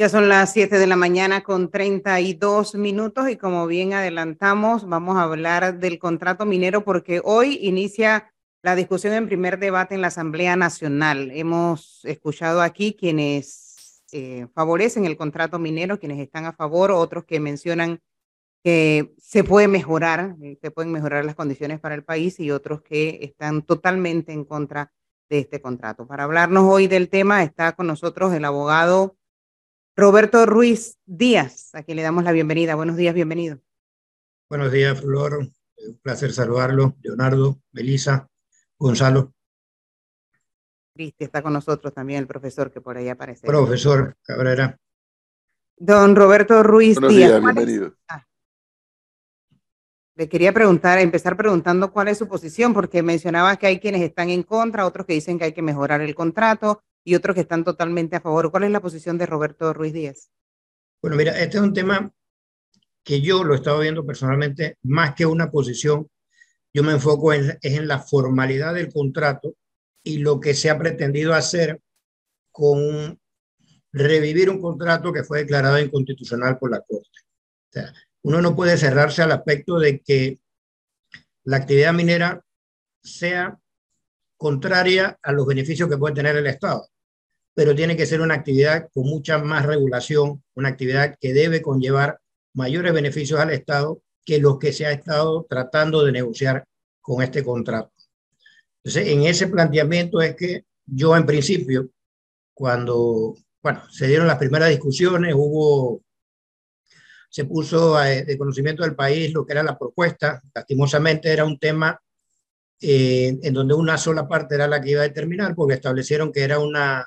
[0.00, 5.18] Ya son las 7 de la mañana con 32 minutos y como bien adelantamos, vamos
[5.18, 8.32] a hablar del contrato minero porque hoy inicia
[8.62, 11.30] la discusión en primer debate en la Asamblea Nacional.
[11.34, 17.38] Hemos escuchado aquí quienes eh, favorecen el contrato minero, quienes están a favor, otros que
[17.38, 18.00] mencionan
[18.64, 22.80] que se puede mejorar, eh, se pueden mejorar las condiciones para el país y otros
[22.80, 24.94] que están totalmente en contra
[25.28, 26.06] de este contrato.
[26.06, 29.18] Para hablarnos hoy del tema está con nosotros el abogado
[30.00, 32.74] Roberto Ruiz Díaz, a quien le damos la bienvenida.
[32.74, 33.58] Buenos días, bienvenido.
[34.48, 35.40] Buenos días, Flor.
[35.40, 36.96] Un placer saludarlo.
[37.02, 38.26] Leonardo, Belisa,
[38.78, 39.34] Gonzalo.
[40.94, 43.46] Cristi está con nosotros también el profesor que por ahí aparece.
[43.46, 44.78] Profesor Cabrera.
[45.76, 47.30] Don Roberto Ruiz Buenos Díaz.
[47.30, 47.94] Días, bienvenido.
[48.08, 48.26] Ah.
[50.14, 54.30] Le quería preguntar, empezar preguntando cuál es su posición, porque mencionaba que hay quienes están
[54.30, 57.64] en contra, otros que dicen que hay que mejorar el contrato y otros que están
[57.64, 58.50] totalmente a favor.
[58.50, 60.30] ¿Cuál es la posición de Roberto Ruiz Díaz?
[61.02, 62.12] Bueno, mira, este es un tema
[63.02, 66.08] que yo lo he estado viendo personalmente, más que una posición,
[66.72, 69.54] yo me enfoco en, es en la formalidad del contrato
[70.04, 71.80] y lo que se ha pretendido hacer
[72.50, 73.18] con
[73.92, 77.08] revivir un contrato que fue declarado inconstitucional por la Corte.
[77.08, 77.92] O sea,
[78.22, 80.38] uno no puede cerrarse al aspecto de que
[81.44, 82.44] la actividad minera
[83.02, 83.58] sea
[84.40, 86.88] contraria a los beneficios que puede tener el Estado,
[87.54, 92.18] pero tiene que ser una actividad con mucha más regulación, una actividad que debe conllevar
[92.54, 96.64] mayores beneficios al Estado que los que se ha estado tratando de negociar
[97.02, 97.92] con este contrato.
[98.82, 101.90] Entonces, en ese planteamiento es que yo en principio,
[102.54, 106.00] cuando, bueno, se dieron las primeras discusiones, hubo,
[107.28, 111.58] se puso eh, de conocimiento del país lo que era la propuesta, lastimosamente era un
[111.58, 112.00] tema
[112.80, 116.42] eh, en donde una sola parte era la que iba a determinar, porque establecieron que
[116.42, 117.06] era una,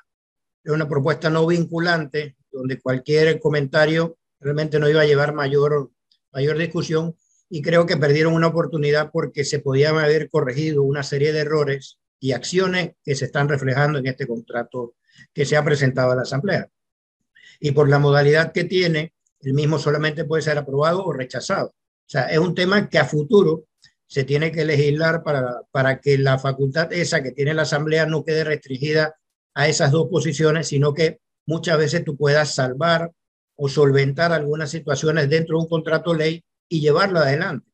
[0.62, 5.90] era una propuesta no vinculante, donde cualquier comentario realmente no iba a llevar mayor,
[6.32, 7.16] mayor discusión,
[7.48, 11.98] y creo que perdieron una oportunidad porque se podían haber corregido una serie de errores
[12.20, 14.94] y acciones que se están reflejando en este contrato
[15.32, 16.68] que se ha presentado a la Asamblea.
[17.60, 21.68] Y por la modalidad que tiene, el mismo solamente puede ser aprobado o rechazado.
[21.68, 23.64] O sea, es un tema que a futuro
[24.14, 28.24] se tiene que legislar para, para que la facultad esa que tiene la Asamblea no
[28.24, 29.16] quede restringida
[29.54, 33.10] a esas dos posiciones, sino que muchas veces tú puedas salvar
[33.56, 37.68] o solventar algunas situaciones dentro de un contrato ley y llevarlo adelante.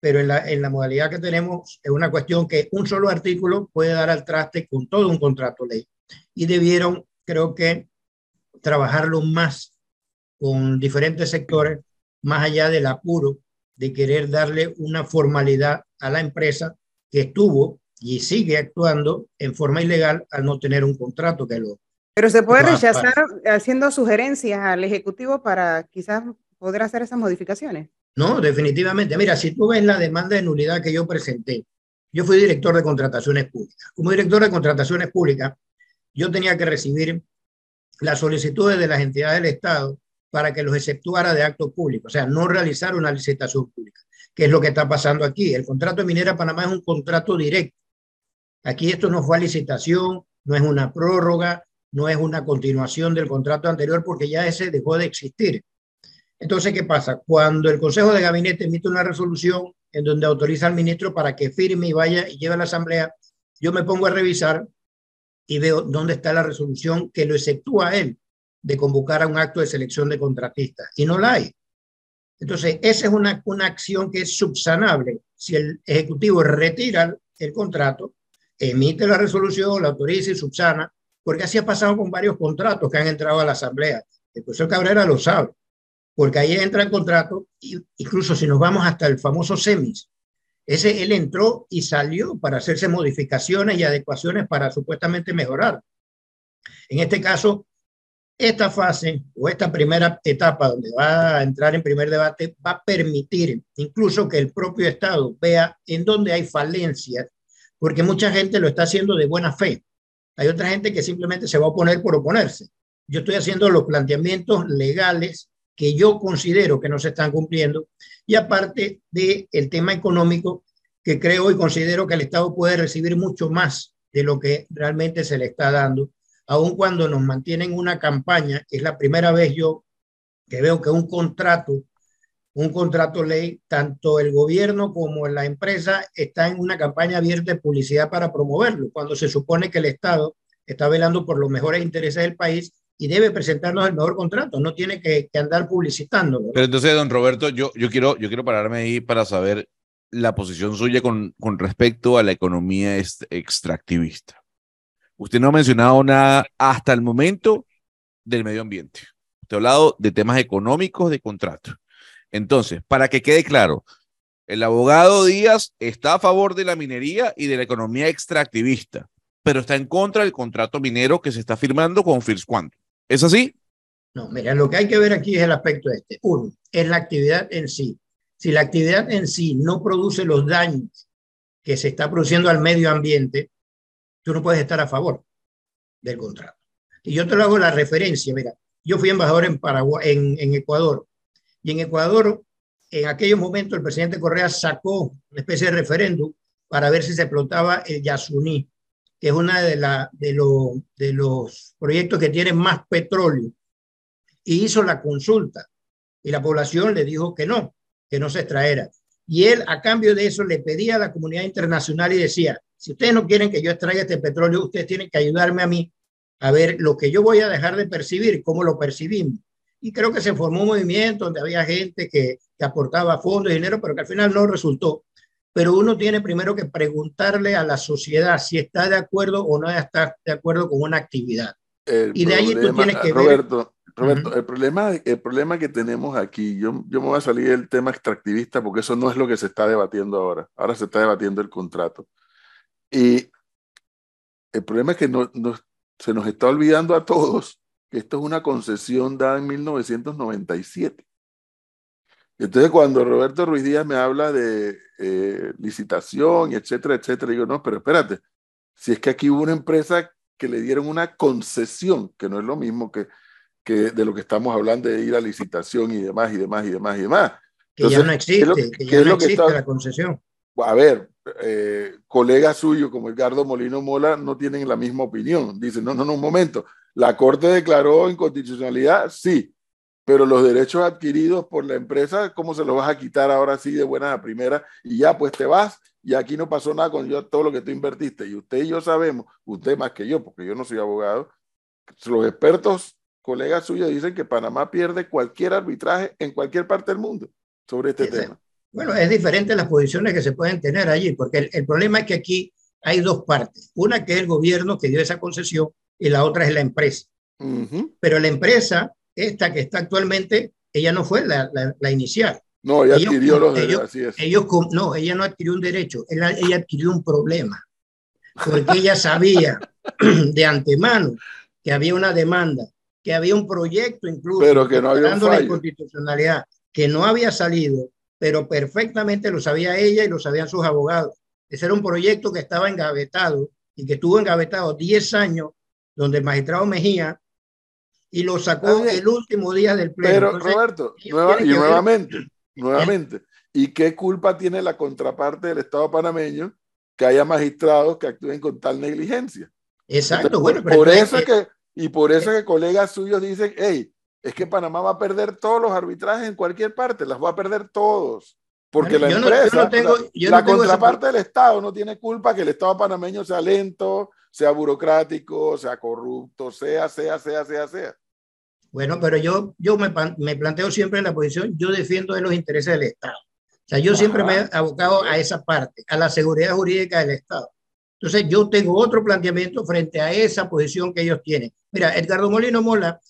[0.00, 3.70] Pero en la, en la modalidad que tenemos es una cuestión que un solo artículo
[3.72, 5.86] puede dar al traste con todo un contrato ley.
[6.34, 7.86] Y debieron, creo que,
[8.60, 9.72] trabajarlo más
[10.36, 11.78] con diferentes sectores,
[12.22, 13.38] más allá del apuro
[13.76, 16.74] de querer darle una formalidad a la empresa
[17.10, 21.78] que estuvo y sigue actuando en forma ilegal al no tener un contrato que lo...
[22.14, 23.14] Pero se puede rechazar
[23.46, 26.24] haciendo sugerencias al Ejecutivo para quizás
[26.58, 27.88] poder hacer esas modificaciones.
[28.16, 29.18] No, definitivamente.
[29.18, 31.66] Mira, si tú ves la demanda de nulidad que yo presenté,
[32.12, 33.90] yo fui director de contrataciones públicas.
[33.94, 35.52] Como director de contrataciones públicas,
[36.14, 37.22] yo tenía que recibir
[38.00, 39.98] las solicitudes de las entidades del Estado
[40.36, 44.02] para que los exceptuara de actos públicos, o sea, no realizar una licitación pública,
[44.34, 45.54] que es lo que está pasando aquí.
[45.54, 47.74] El contrato de Minera Panamá es un contrato directo.
[48.62, 53.70] Aquí esto no fue licitación, no es una prórroga, no es una continuación del contrato
[53.70, 55.62] anterior porque ya ese dejó de existir.
[56.38, 57.18] Entonces, ¿qué pasa?
[57.26, 61.48] Cuando el Consejo de Gabinete emite una resolución en donde autoriza al ministro para que
[61.48, 63.10] firme y vaya y lleve a la Asamblea,
[63.58, 64.68] yo me pongo a revisar
[65.46, 68.18] y veo dónde está la resolución que lo exceptúa él
[68.62, 70.90] de convocar a un acto de selección de contratistas.
[70.96, 71.52] Y no la hay.
[72.38, 75.20] Entonces, esa es una, una acción que es subsanable.
[75.34, 78.14] Si el Ejecutivo retira el contrato,
[78.58, 82.98] emite la resolución, la autoriza y subsana, porque así ha pasado con varios contratos que
[82.98, 84.02] han entrado a la Asamblea.
[84.34, 85.52] El profesor Cabrera lo sabe
[86.16, 87.46] porque ahí entra el contrato,
[87.98, 90.10] incluso si nos vamos hasta el famoso SEMIS,
[90.66, 95.80] ese él entró y salió para hacerse modificaciones y adecuaciones para supuestamente mejorar.
[96.88, 97.66] En este caso,
[98.38, 102.82] esta fase o esta primera etapa donde va a entrar en primer debate va a
[102.84, 107.26] permitir incluso que el propio Estado vea en dónde hay falencias,
[107.78, 109.84] porque mucha gente lo está haciendo de buena fe.
[110.36, 112.68] Hay otra gente que simplemente se va a oponer por oponerse.
[113.08, 117.88] Yo estoy haciendo los planteamientos legales que yo considero que no se están cumpliendo,
[118.26, 120.64] y aparte del el tema económico,
[121.04, 125.22] que creo y considero que el Estado puede recibir mucho más de lo que realmente
[125.22, 126.10] se le está dando,
[126.46, 129.84] aun cuando nos mantienen una campaña, es la primera vez yo
[130.48, 131.82] que veo que un contrato,
[132.54, 137.60] un contrato ley, tanto el gobierno como la empresa está en una campaña abierta de
[137.60, 142.22] publicidad para promoverlo, cuando se supone que el Estado está velando por los mejores intereses
[142.22, 146.50] del país y debe presentarnos el mejor contrato, no tiene que, andar publicitándolo.
[146.54, 149.68] Pero entonces, don Roberto, yo, quiero, yo quiero pararme ahí para saber
[150.10, 154.45] la posición suya con respecto a la economía extractivista.
[155.16, 157.66] Usted no ha mencionado nada hasta el momento
[158.24, 159.00] del medio ambiente.
[159.42, 161.76] Usted ha hablado de temas económicos de contrato.
[162.30, 163.84] Entonces, para que quede claro,
[164.46, 169.08] el abogado Díaz está a favor de la minería y de la economía extractivista,
[169.42, 172.78] pero está en contra del contrato minero que se está firmando con First Quantum.
[173.08, 173.54] ¿Es así?
[174.14, 176.18] No, mira, lo que hay que ver aquí es el aspecto este.
[176.22, 177.98] Uno, es la actividad en sí.
[178.38, 181.08] Si la actividad en sí no produce los daños
[181.62, 183.50] que se está produciendo al medio ambiente,
[184.26, 185.24] tú no puedes estar a favor
[186.02, 186.58] del contrato.
[187.04, 188.52] Y yo te lo hago la referencia, mira,
[188.82, 191.06] yo fui embajador en, Paraguay, en, Ecuador,
[191.62, 192.42] y en Ecuador,
[192.90, 196.32] en aquellos momentos, el presidente Correa sacó una especie de referéndum
[196.66, 198.68] para ver si se explotaba el Yasuní,
[199.20, 203.52] que es uno de, de, de los proyectos que tienen más petróleo.
[204.42, 205.68] Y hizo la consulta
[206.20, 207.76] y la población le dijo que no,
[208.10, 208.90] que no se extraera.
[209.28, 212.92] Y él, a cambio de eso, le pedía a la comunidad internacional y decía, si
[212.92, 215.92] ustedes no quieren que yo extraiga este petróleo, ustedes tienen que ayudarme a mí
[216.40, 219.40] a ver lo que yo voy a dejar de percibir, cómo lo percibimos.
[219.80, 223.56] Y creo que se formó un movimiento donde había gente que, que aportaba fondos y
[223.56, 225.04] dinero, pero que al final no resultó
[225.56, 229.70] pero uno tiene primero que preguntarle a la sociedad si está de acuerdo o no
[229.70, 231.54] está de acuerdo con una actividad.
[232.12, 236.58] y de ahí tú tienes que Roberto, Roberto, el, problema, el problema que tenemos aquí,
[236.58, 239.38] yo, yo me voy a salir del tema extractivista porque eso no es lo que
[239.38, 240.46] se está debatiendo ahora.
[240.56, 242.06] Ahora se está debatiendo el contrato.
[242.90, 243.30] Y
[244.52, 245.30] el problema es que no,
[245.98, 247.60] se nos está olvidando a todos
[247.90, 251.06] que esto es una concesión dada en 1997.
[252.38, 257.78] Entonces, cuando Roberto Ruiz Díaz me habla de eh, licitación, etcétera, etcétera, digo, no, pero
[257.78, 258.18] espérate,
[258.74, 262.44] si es que aquí hubo una empresa que le dieron una concesión, que no es
[262.44, 263.08] lo mismo que,
[263.64, 266.70] que de lo que estamos hablando de ir a licitación y demás, y demás, y
[266.70, 267.32] demás, y demás.
[267.74, 270.20] que ya no existe, que ya no existe la concesión.
[270.58, 271.10] A ver,
[271.42, 275.58] eh, colegas suyos como Edgardo Molino Mola no tienen la misma opinión.
[275.60, 276.64] Dicen, no, no, no, un momento.
[276.94, 279.54] La Corte declaró inconstitucionalidad, sí,
[280.04, 283.72] pero los derechos adquiridos por la empresa, ¿cómo se los vas a quitar ahora sí
[283.72, 284.64] de buenas a primera?
[284.84, 287.60] Y ya, pues te vas y aquí no pasó nada con yo, todo lo que
[287.60, 288.28] tú invertiste.
[288.28, 291.28] Y usted y yo sabemos, usted más que yo, porque yo no soy abogado,
[292.04, 297.28] los expertos, colegas suyos, dicen que Panamá pierde cualquier arbitraje en cualquier parte del mundo
[297.68, 298.38] sobre este tema.
[298.76, 302.12] Bueno, es diferente las posiciones que se pueden tener allí, porque el, problema es que
[302.12, 302.52] aquí
[302.82, 303.70] hay dos partes.
[303.74, 305.68] Una que es el gobierno que dio esa concesión
[305.98, 307.06] y la otra es la empresa.
[307.98, 311.50] Pero la empresa esta que está actualmente, ella no fue la,
[311.80, 312.38] la, inicial.
[312.64, 314.14] No, ella adquirió los derechos, así es.
[314.18, 317.64] Ellos, no, ella no adquirió un derecho, ella, ella adquirió un problema,
[318.44, 319.58] porque ella sabía
[320.34, 321.16] de antemano
[321.64, 322.68] que había una demanda,
[323.02, 327.88] que había un proyecto incluso, pero que no había la inconstitucionalidad, que no había salido,
[328.18, 331.18] pero perfectamente lo sabía ella y lo sabían sus abogados.
[331.48, 335.50] Ese era un proyecto que estaba engavetado y que estuvo engavetado 10 años,
[335.94, 337.20] donde el magistrado Mejía
[338.10, 340.32] y lo sacó el último día del pleno.
[340.32, 343.22] Pero Roberto, y nuevamente, nuevamente,
[343.52, 346.56] ¿y qué culpa tiene la contraparte del Estado panameño
[346.96, 349.50] que haya magistrados que actúen con tal negligencia?
[349.88, 353.92] Exacto, bueno, por eso que, y por eso que colegas suyos dicen, hey,
[354.22, 357.36] es que Panamá va a perder todos los arbitrajes en cualquier parte, las va a
[357.36, 358.38] perder todos.
[358.70, 359.70] Porque la empresa,
[360.12, 365.56] la, contraparte del Estado no tiene culpa que el Estado panameño sea lento, sea burocrático,
[365.56, 367.96] sea corrupto, sea, sea, sea, sea, sea.
[368.72, 372.34] Bueno, pero yo, yo me, me planteo siempre en la posición, yo defiendo de los
[372.34, 373.16] intereses del Estado.
[373.66, 377.16] O sea, yo siempre me he abocado a esa parte, a la seguridad jurídica del
[377.16, 377.50] Estado.
[377.98, 381.52] Entonces, yo tengo otro planteamiento frente a esa posición que ellos tienen.
[381.72, 383.00] Mira, Edgardo Molino Mola,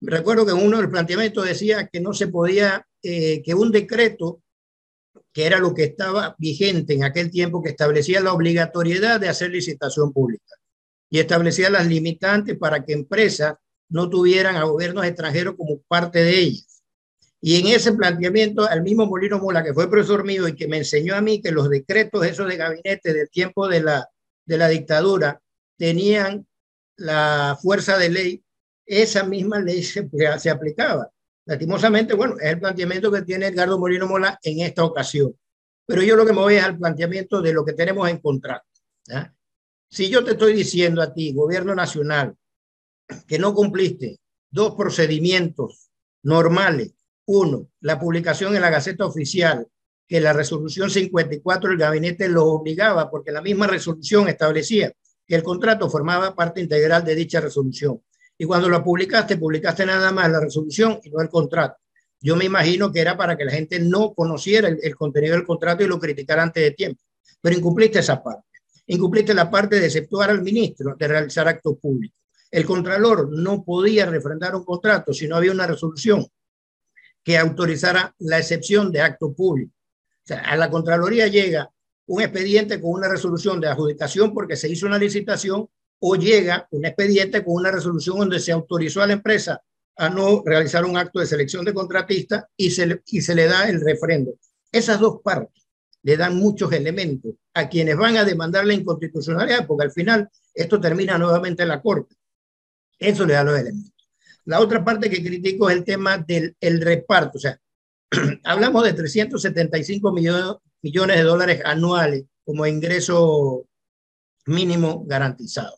[0.00, 0.92] recuerdo que uno de los
[1.44, 4.42] decía que no se podía, eh, que un decreto,
[5.32, 9.50] que era lo que estaba vigente en aquel tiempo, que establecía la obligatoriedad de hacer
[9.50, 10.54] licitación pública
[11.10, 13.54] y establecía las limitantes para que empresas
[13.88, 16.82] no tuvieran a gobiernos extranjeros como parte de ellas.
[17.40, 20.78] Y en ese planteamiento, al mismo Molino Mola, que fue profesor mío y que me
[20.78, 24.08] enseñó a mí que los decretos esos de gabinete del tiempo de la,
[24.44, 25.40] de la dictadura
[25.76, 26.46] tenían
[26.96, 28.44] la fuerza de ley,
[28.88, 31.10] esa misma ley se, se aplicaba.
[31.44, 35.38] Lastimosamente, bueno, es el planteamiento que tiene Edgardo Molino Mola en esta ocasión.
[35.86, 38.66] Pero yo lo que me voy es al planteamiento de lo que tenemos en contrato.
[39.90, 42.36] Si yo te estoy diciendo a ti, gobierno nacional,
[43.26, 45.90] que no cumpliste dos procedimientos
[46.22, 46.92] normales.
[47.26, 49.66] Uno, la publicación en la Gaceta Oficial,
[50.06, 54.92] que la resolución 54 del gabinete lo obligaba, porque la misma resolución establecía
[55.26, 58.02] que el contrato formaba parte integral de dicha resolución.
[58.38, 61.76] Y cuando lo publicaste, publicaste nada más la resolución y no el contrato.
[62.20, 65.82] Yo me imagino que era para que la gente no conociera el, contenido del contrato
[65.82, 67.02] y lo criticara antes de tiempo,
[67.40, 68.44] pero incumpliste esa parte.
[68.86, 72.16] Incumpliste la parte de exceptuar al ministro de realizar actos públicos.
[72.50, 76.26] El contralor no podía refrendar un contrato si no había una resolución
[77.22, 79.74] que autorizara la excepción de acto público.
[80.44, 81.70] A la Contraloría llega
[82.06, 85.68] un expediente con una resolución de adjudicación porque se hizo una licitación
[86.00, 89.62] o llega un expediente con una resolución donde se autorizó a la empresa
[89.96, 93.46] a no realizar un acto de selección de contratista y se, le, y se le
[93.46, 94.34] da el refrendo.
[94.70, 95.64] Esas dos partes
[96.02, 100.80] le dan muchos elementos a quienes van a demandar la inconstitucionalidad, porque al final esto
[100.80, 102.14] termina nuevamente en la Corte.
[102.98, 103.92] Eso le da los elementos.
[104.44, 107.38] La otra parte que critico es el tema del el reparto.
[107.38, 107.60] O sea,
[108.44, 113.66] hablamos de 375 millones, millones de dólares anuales como ingreso
[114.46, 115.77] mínimo garantizado.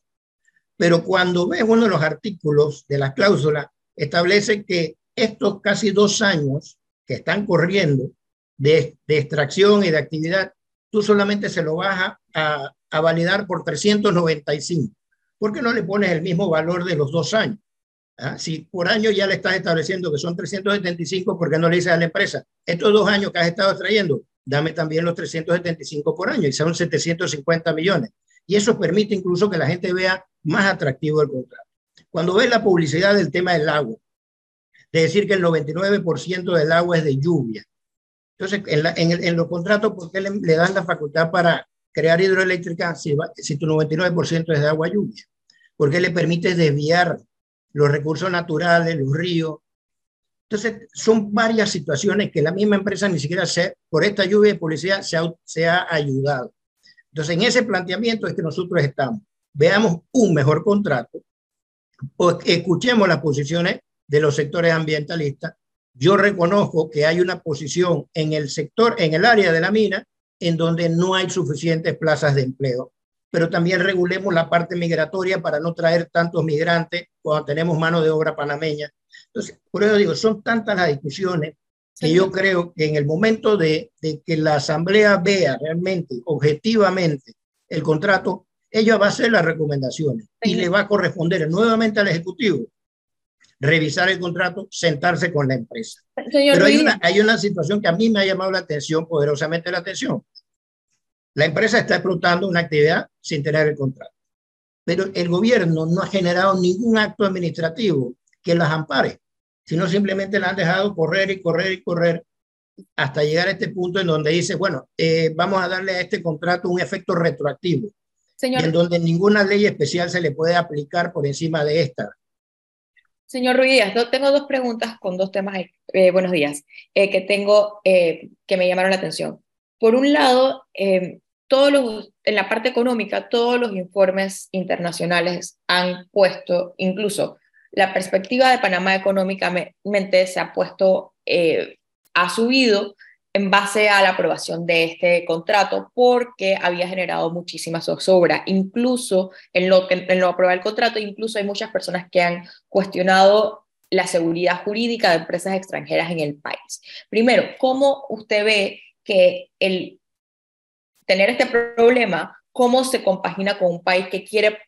[0.80, 6.22] Pero cuando ves uno de los artículos de la cláusula, establece que estos casi dos
[6.22, 8.12] años que están corriendo
[8.56, 10.54] de, de extracción y de actividad,
[10.88, 14.94] tú solamente se lo vas a, a, validar por 395.
[15.36, 17.58] ¿Por qué no le pones el mismo valor de los dos años?
[18.16, 18.38] ¿Ah?
[18.38, 21.92] Si por año ya le estás estableciendo que son 375, ¿por qué no le dices
[21.92, 26.30] a la empresa, estos dos años que has estado extrayendo, dame también los 375 por
[26.30, 28.12] año y son 750 millones?
[28.50, 31.70] Y eso permite incluso que la gente vea más atractivo el contrato.
[32.08, 33.96] Cuando ves la publicidad del tema del agua,
[34.90, 37.62] de decir que el 99% del agua es de lluvia.
[38.36, 43.56] Entonces, en, los contratos, ¿por qué le, dan la facultad para crear hidroeléctrica si, si
[43.56, 45.24] tu 99% es de agua lluvia?
[45.76, 47.20] ¿Por qué le permites desviar
[47.72, 49.58] los recursos naturales, los ríos?
[50.48, 54.58] Entonces, son varias situaciones que la misma empresa ni siquiera se, por esta lluvia de
[54.58, 56.52] publicidad se ha ayudado.
[57.12, 59.20] Entonces, en ese planteamiento es que nosotros estamos.
[59.52, 61.22] Veamos un mejor contrato,
[62.44, 65.54] escuchemos las posiciones de los sectores ambientalistas.
[65.92, 70.04] Yo reconozco que hay una posición en el sector, en el área de la mina,
[70.38, 72.92] en donde no hay suficientes plazas de empleo,
[73.30, 78.10] pero también regulemos la parte migratoria para no traer tantos migrantes cuando tenemos mano de
[78.10, 78.88] obra panameña.
[79.26, 81.54] Entonces, por eso digo, son tantas las discusiones
[82.00, 87.34] que yo creo que en el momento de, de, que la Asamblea vea realmente, objetivamente,
[87.68, 92.08] el contrato, ella va a hacer las recomendaciones y le va a corresponder nuevamente al
[92.08, 92.66] Ejecutivo
[93.60, 96.00] revisar el contrato, sentarse con la empresa.
[96.14, 99.70] Pero hay una, hay una situación que a mí me ha llamado la atención, poderosamente
[99.70, 100.24] la atención.
[101.34, 104.14] La empresa está explotando una actividad sin tener el contrato,
[104.82, 109.20] pero el gobierno no ha generado ningún acto administrativo que las ampare
[109.70, 112.24] sino simplemente la han dejado correr y correr y correr
[112.96, 116.20] hasta llegar a este punto en donde dice, bueno, eh, vamos a darle a este
[116.20, 117.88] contrato un efecto retroactivo,
[118.34, 122.10] Señor, en donde ninguna ley especial se le puede aplicar por encima de esta.
[123.26, 125.58] Señor Ruiz, tengo dos preguntas con dos temas.
[125.92, 129.40] Eh, buenos días, eh, que tengo que me llamaron la atención.
[129.78, 130.64] Por un lado,
[131.46, 137.36] todos los, en la parte económica, todos los informes internacionales han puesto, incluso
[137.72, 141.76] la perspectiva de Panamá económicamente se ha puesto, eh,
[142.14, 142.96] ha subido
[143.32, 148.42] en base a la aprobación de este contrato porque había generado muchísima zozobra.
[148.46, 153.66] Incluso en lo, en lo aprobar el contrato, incluso hay muchas personas que han cuestionado
[153.88, 156.80] la seguridad jurídica de empresas extranjeras en el país.
[157.08, 160.00] Primero, ¿cómo usted ve que el
[161.06, 164.58] tener este problema, cómo se compagina con un país que quiere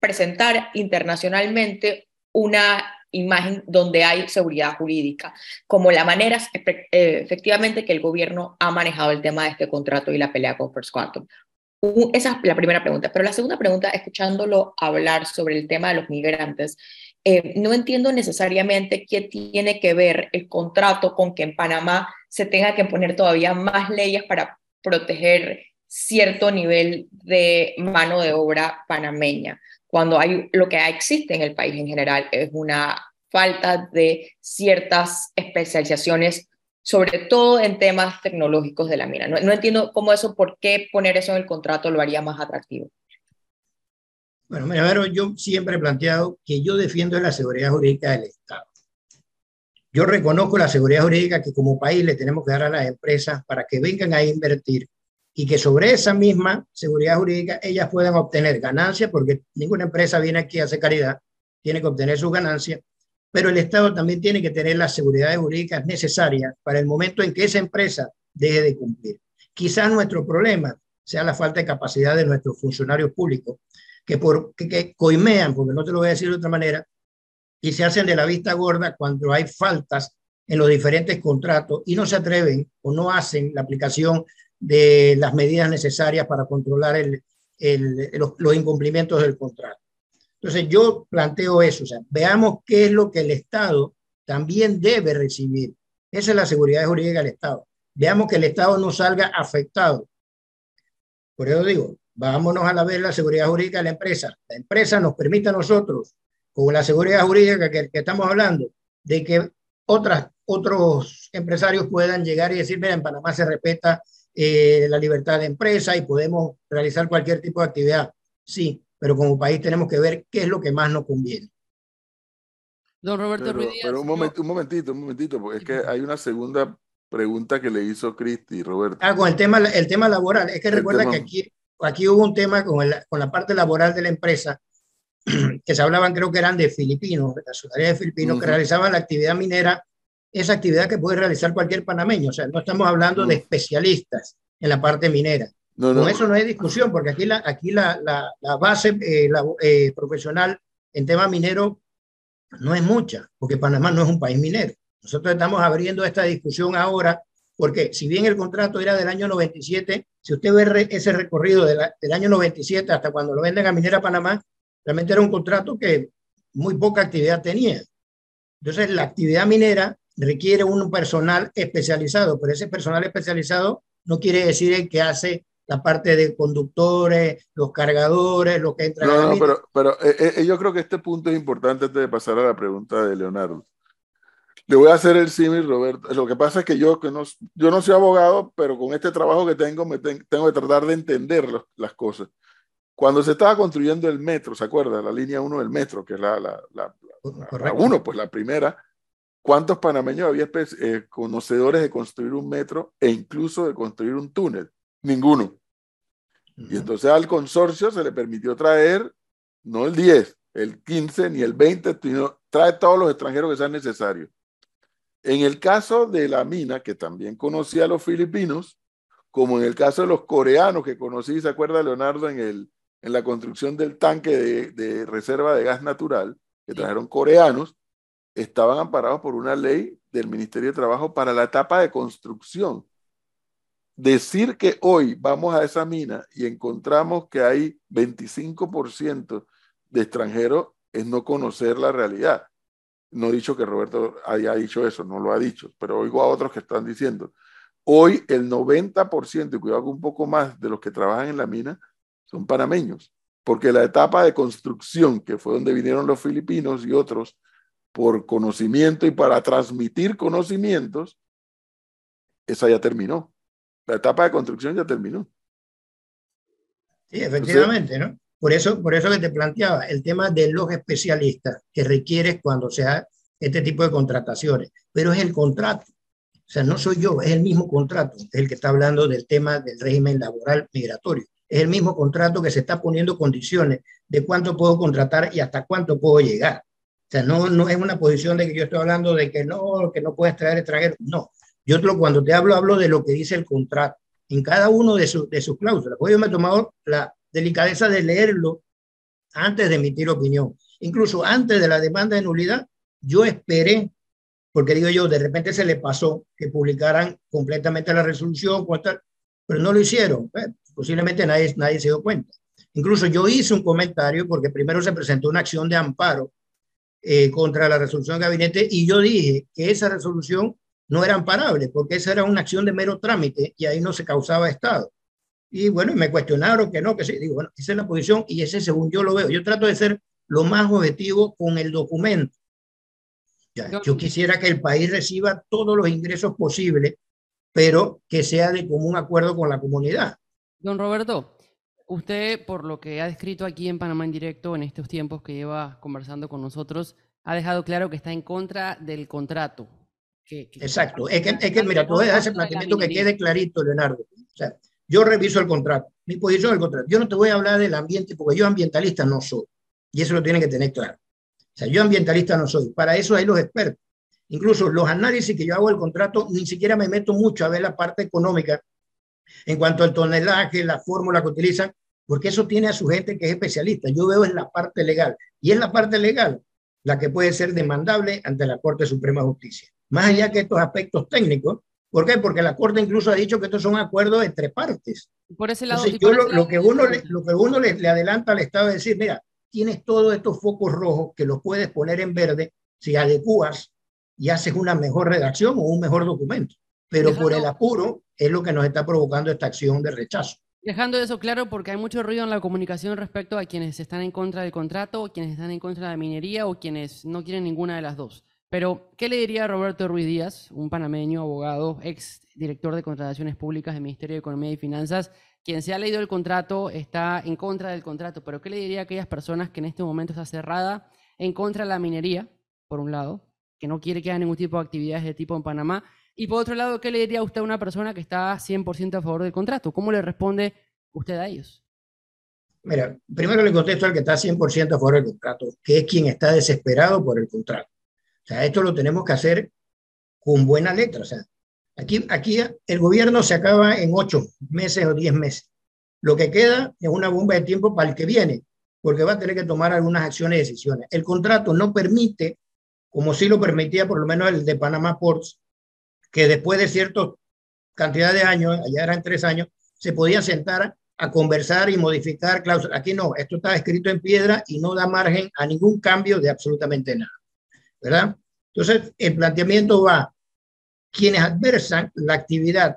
[0.00, 5.34] presentar internacionalmente una imagen donde hay seguridad jurídica,
[5.66, 10.12] como la manera eh, efectivamente que el gobierno ha manejado el tema de este contrato
[10.12, 11.26] y la pelea con First Quantum.
[12.12, 13.10] Esa es la primera pregunta.
[13.12, 16.76] Pero la segunda pregunta, escuchándolo hablar sobre el tema de los migrantes,
[17.24, 22.46] eh, no entiendo necesariamente qué tiene que ver el contrato con que en Panamá se
[22.46, 29.60] tenga que poner todavía más leyes para proteger cierto nivel de mano de obra panameña
[29.92, 32.98] cuando hay lo que existe en el país en general es una
[33.30, 36.48] falta de ciertas especializaciones,
[36.82, 39.28] sobre todo en temas tecnológicos de la mina.
[39.28, 42.40] No, no, entiendo cómo eso, por qué poner eso en el contrato lo haría más
[42.40, 42.88] atractivo.
[44.48, 48.64] Bueno, mira, yo siempre he planteado que yo defiendo la seguridad jurídica del Estado.
[49.92, 53.44] Yo reconozco la seguridad jurídica que como país le tenemos que dar a las empresas
[53.44, 54.88] para que vengan a invertir
[55.34, 60.40] y que sobre esa misma seguridad jurídica ellas puedan obtener ganancias, porque ninguna empresa viene
[60.40, 61.18] aquí a hacer caridad,
[61.62, 62.80] tiene que obtener sus ganancias,
[63.30, 67.32] pero el Estado también tiene que tener las seguridades jurídicas necesarias para el momento en
[67.32, 69.20] que esa empresa deje de cumplir.
[69.54, 73.56] Quizás nuestro problema sea la falta de capacidad de nuestros funcionarios públicos,
[74.04, 76.86] que, por, que, coimean, porque no te lo voy a decir de otra manera,
[77.60, 80.14] y se hacen de la vista gorda cuando hay faltas
[80.46, 84.24] en los diferentes contratos y no se atreven o no hacen la aplicación
[84.62, 87.22] de las medidas necesarias para controlar el,
[88.12, 89.80] los, incumplimientos del contrato.
[90.40, 95.74] Entonces yo planteo eso, veamos qué es lo que el Estado también debe recibir.
[96.12, 97.66] Esa es la seguridad jurídica del Estado.
[97.94, 100.08] Veamos que el Estado no salga afectado.
[101.34, 104.32] Por eso digo, vámonos a la vez la seguridad jurídica de la empresa.
[104.48, 106.14] La empresa nos permite a nosotros,
[106.52, 108.70] con la seguridad jurídica que, que estamos hablando,
[109.02, 109.50] de que
[109.86, 114.02] otras, otros empresarios puedan llegar y decir, mira, en Panamá se respeta
[114.34, 118.12] eh, la libertad de empresa y podemos realizar cualquier tipo de actividad.
[118.44, 121.50] Sí, pero como país tenemos que ver qué es lo que más nos conviene.
[123.00, 126.16] Don Roberto Ruiz Pero un, momento, un momentito, un momentito, porque es que hay una
[126.16, 126.78] segunda
[127.10, 128.98] pregunta que le hizo Cristi, Roberto.
[129.00, 130.48] Ah, con el tema, el tema laboral.
[130.48, 133.92] Es que recuerda que aquí, aquí hubo un tema con, el, con la parte laboral
[133.92, 134.60] de la empresa,
[135.64, 138.98] que se hablaban, creo que eran de filipinos, de nacionalidad de filipinos, que realizaban la
[138.98, 139.84] actividad minera,
[140.32, 142.30] esa actividad que puede realizar cualquier panameño.
[142.30, 145.50] O sea, no estamos hablando de especialistas en la parte minera.
[145.76, 149.28] No, Con eso no hay discusión, porque aquí la, aquí la, la, la base eh,
[149.30, 150.58] la, eh, profesional
[150.92, 151.80] en tema minero
[152.60, 154.74] no es mucha, porque Panamá no es un país minero.
[155.02, 157.22] Nosotros estamos abriendo esta discusión ahora,
[157.56, 162.12] porque si bien el contrato era del año 97, si usted ve ese recorrido del
[162.12, 164.40] año 97 hasta cuando lo venden a Minera Panamá,
[164.84, 166.10] realmente era un contrato que
[166.54, 167.82] muy poca actividad tenía.
[168.60, 174.72] Entonces, la actividad minera requiere un personal especializado, pero ese personal especializado no quiere decir
[174.72, 179.06] el que hace la parte de conductores, los cargadores, lo que entra.
[179.06, 182.08] No, no, pero, pero eh, eh, yo creo que este punto es importante antes de
[182.08, 183.64] pasar a la pregunta de Leonardo.
[184.66, 186.12] Le voy a hacer el símil, Roberto.
[186.14, 187.22] Lo que pasa es que yo, que no,
[187.54, 190.94] yo no soy abogado, pero con este trabajo que tengo, me tengo que tratar de
[190.94, 192.28] entender las cosas.
[192.94, 195.02] Cuando se estaba construyendo el metro, ¿se acuerda?
[195.02, 198.76] La línea 1 del metro, que es la, la, la, la 1, pues la primera.
[199.42, 200.48] ¿Cuántos panameños había
[200.80, 204.70] eh, conocedores de construir un metro e incluso de construir un túnel?
[205.02, 205.56] Ninguno.
[206.56, 209.12] Y entonces al consorcio se le permitió traer
[209.64, 213.72] no el 10, el 15 ni el 20, sino trae todos los extranjeros que sean
[213.72, 214.30] necesarios.
[215.24, 218.78] En el caso de la mina, que también conocía a los filipinos,
[219.30, 223.12] como en el caso de los coreanos que conocí, ¿se acuerda Leonardo en, el, en
[223.12, 227.76] la construcción del tanque de, de reserva de gas natural, que trajeron coreanos,
[228.34, 232.86] estaban amparados por una ley del Ministerio de Trabajo para la etapa de construcción.
[233.96, 239.46] Decir que hoy vamos a esa mina y encontramos que hay 25%
[239.90, 242.46] de extranjeros es no conocer la realidad.
[243.10, 246.26] No he dicho que Roberto haya dicho eso, no lo ha dicho, pero oigo a
[246.26, 247.32] otros que están diciendo.
[247.84, 251.78] Hoy el 90%, y cuidado un poco más, de los que trabajan en la mina
[252.24, 253.12] son panameños,
[253.44, 257.36] porque la etapa de construcción, que fue donde vinieron los filipinos y otros,
[257.92, 261.18] por conocimiento y para transmitir conocimientos,
[262.46, 263.32] esa ya terminó.
[263.86, 265.28] La etapa de construcción ya terminó.
[267.10, 268.18] Sí, efectivamente, ¿no?
[268.38, 272.70] Por eso, por eso que te planteaba el tema de los especialistas que requieres cuando
[272.70, 273.06] sea
[273.38, 275.86] este tipo de contrataciones, pero es el contrato.
[276.34, 279.26] O sea, no soy yo, es el mismo contrato, es el que está hablando del
[279.26, 281.24] tema del régimen laboral migratorio.
[281.48, 285.64] Es el mismo contrato que se está poniendo condiciones de cuánto puedo contratar y hasta
[285.64, 286.62] cuánto puedo llegar.
[287.12, 290.00] Sea, no, no es una posición de que yo estoy hablando de que no, que
[290.00, 290.96] no puedes traer extranjeros.
[290.98, 291.30] No,
[291.66, 293.96] yo cuando te hablo, hablo de lo que dice el contrato
[294.30, 295.98] en cada uno de, de sus cláusulas.
[295.98, 298.62] Pues yo me he tomado la delicadeza de leerlo
[299.34, 300.56] antes de emitir opinión.
[300.80, 302.66] Incluso antes de la demanda de nulidad,
[303.02, 303.90] yo esperé,
[304.50, 308.66] porque digo yo, de repente se le pasó que publicaran completamente la resolución,
[309.46, 310.30] pero no lo hicieron.
[310.30, 312.32] Pues, posiblemente nadie, nadie se dio cuenta.
[312.72, 316.32] Incluso yo hice un comentario porque primero se presentó una acción de amparo
[317.02, 320.56] eh, contra la resolución del gabinete y yo dije que esa resolución
[320.88, 324.04] no era amparable porque esa era una acción de mero trámite y ahí no se
[324.04, 324.92] causaba Estado.
[325.50, 327.18] Y bueno, me cuestionaron que no, que sí.
[327.18, 329.28] Digo, bueno, esa es la posición y ese según yo lo veo.
[329.28, 332.38] Yo trato de ser lo más objetivo con el documento.
[333.84, 336.94] yo quisiera que el país reciba todos los ingresos posibles,
[337.52, 340.16] pero que sea de común acuerdo con la comunidad.
[340.58, 341.31] Don Roberto,
[341.94, 345.34] usted, por lo que ha descrito aquí en Panamá en directo en estos tiempos que
[345.34, 349.68] lleva conversando con nosotros, ha dejado claro que está en contra del contrato.
[350.24, 351.08] Exacto.
[351.08, 353.98] Es que, es que mira, tú dejas ese planteamiento que quede clarito, Leonardo.
[354.00, 354.56] O sea,
[354.88, 356.86] yo reviso el contrato, mi posición el contrato.
[356.88, 359.44] Yo no te voy a hablar del ambiente porque yo ambientalista no soy.
[359.92, 360.94] Y eso lo tienen que tener claro.
[360.94, 362.70] O sea, yo ambientalista no soy.
[362.70, 363.78] Para eso hay los expertos.
[364.28, 367.60] Incluso los análisis que yo hago del contrato, ni siquiera me meto mucho a ver
[367.60, 368.62] la parte económica
[369.44, 371.72] en cuanto al tonelaje, la fórmula que utilizan,
[372.06, 373.88] porque eso tiene a su gente que es especialista.
[373.90, 375.16] Yo veo en la parte legal.
[375.40, 376.42] Y en la parte legal,
[376.84, 379.68] la que puede ser demandable ante la Corte Suprema de Justicia.
[379.90, 381.60] Más allá que estos aspectos técnicos,
[381.90, 382.18] ¿por qué?
[382.18, 385.10] Porque la Corte incluso ha dicho que estos son acuerdos entre partes.
[385.36, 385.84] Por ese lado.
[385.86, 389.22] lo, que uno, le, lo que uno le, le adelanta al Estado es decir, mira,
[389.50, 393.72] tienes todos estos focos rojos que los puedes poner en verde si adecuas
[394.16, 396.56] y haces una mejor redacción o un mejor documento.
[396.88, 400.36] Pero por el apuro es lo que nos está provocando esta acción de rechazo.
[400.64, 404.12] Dejando eso claro, porque hay mucho ruido en la comunicación respecto a quienes están en
[404.12, 407.74] contra del contrato, quienes están en contra de la minería o quienes no quieren ninguna
[407.74, 408.24] de las dos.
[408.48, 413.74] Pero, ¿qué le diría Roberto Ruiz Díaz, un panameño, abogado, ex director de contrataciones públicas
[413.74, 415.10] del Ministerio de Economía y Finanzas,
[415.42, 418.80] quien se ha leído el contrato, está en contra del contrato, pero ¿qué le diría
[418.80, 422.28] a aquellas personas que en este momento está cerrada en contra de la minería,
[422.68, 423.26] por un lado,
[423.58, 425.82] que no quiere que haya ningún tipo de actividades de tipo en Panamá,
[426.22, 429.02] y por otro lado, ¿qué le diría usted a una persona que está 100% a
[429.02, 429.72] favor del contrato?
[429.72, 430.54] ¿Cómo le responde
[430.92, 431.64] usted a ellos?
[432.62, 436.06] Mira, primero le contesto al que está 100% a favor del contrato, que es quien
[436.06, 437.68] está desesperado por el contrato.
[437.68, 439.50] O sea, esto lo tenemos que hacer
[440.20, 441.02] con buena letra.
[441.02, 441.24] O sea,
[441.74, 445.50] aquí, aquí el gobierno se acaba en ocho meses o diez meses.
[446.02, 448.44] Lo que queda es una bomba de tiempo para el que viene,
[448.80, 450.86] porque va a tener que tomar algunas acciones y decisiones.
[450.92, 452.38] El contrato no permite,
[452.90, 455.41] como sí lo permitía por lo menos el de Panamá Ports,
[456.12, 457.10] que después de cierta
[457.74, 462.78] cantidad de años, allá eran tres años, se podía sentar a conversar y modificar cláusulas.
[462.78, 466.30] Aquí no, esto está escrito en piedra y no da margen a ningún cambio de
[466.30, 467.10] absolutamente nada.
[467.80, 468.16] ¿Verdad?
[468.54, 470.14] Entonces, el planteamiento va,
[470.92, 472.76] quienes adversan la actividad